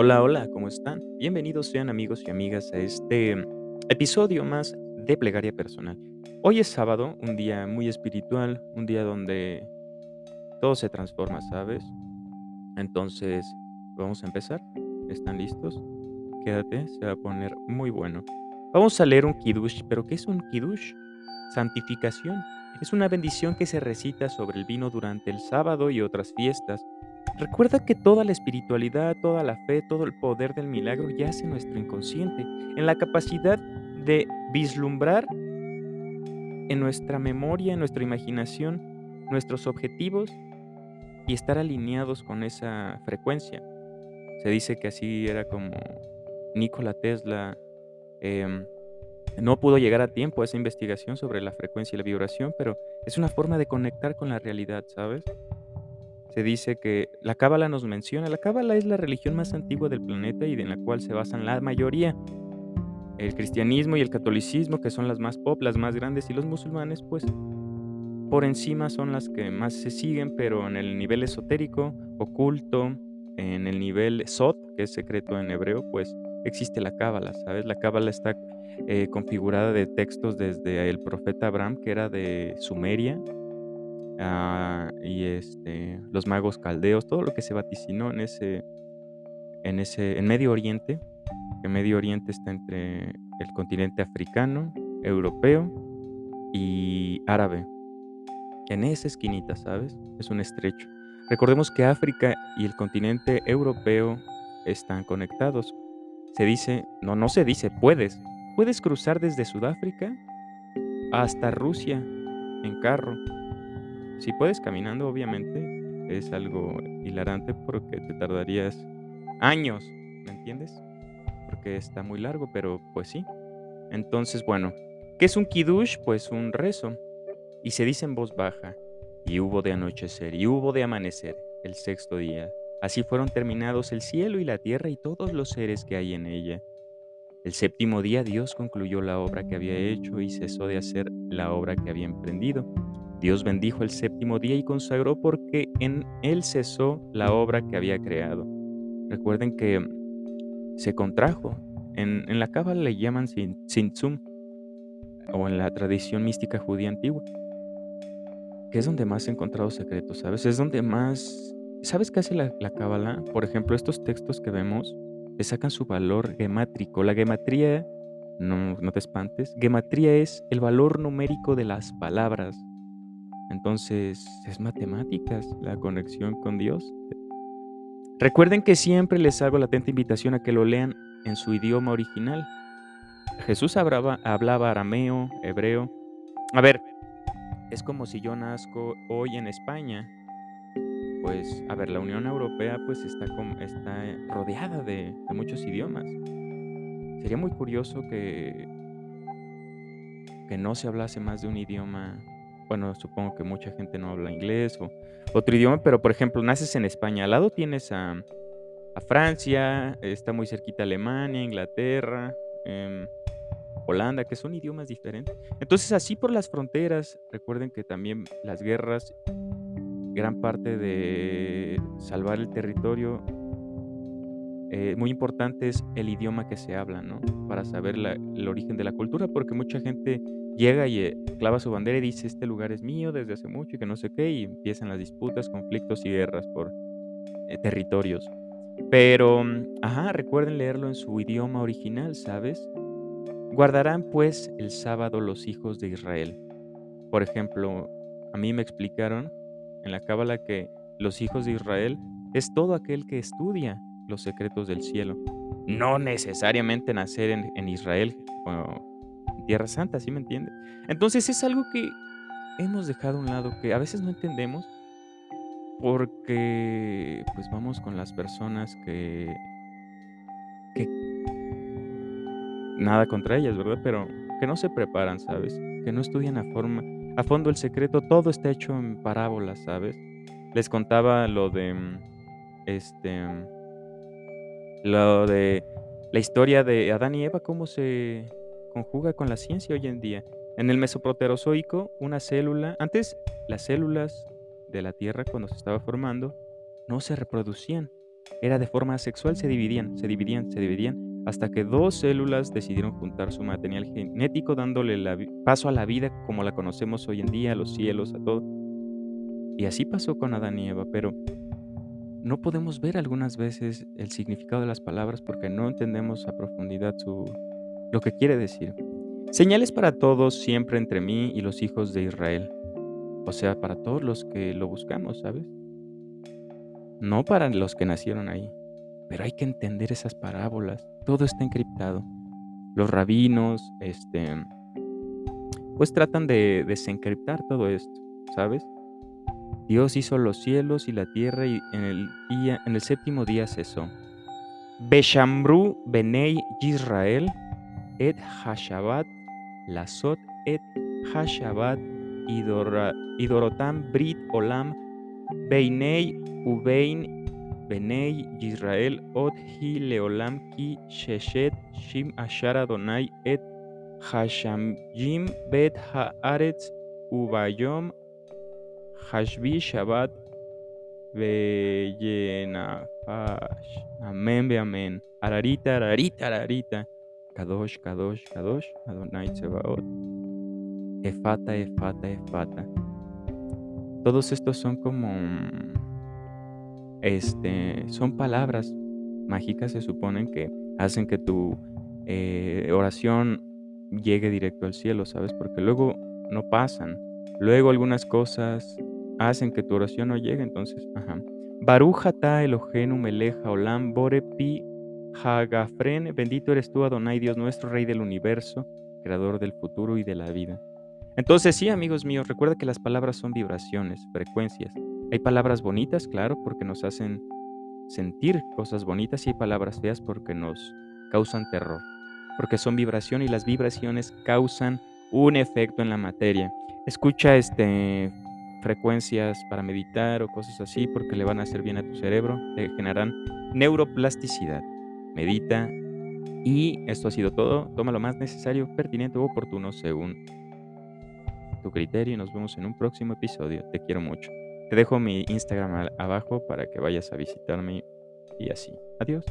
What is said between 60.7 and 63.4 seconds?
cual se basan la mayoría. El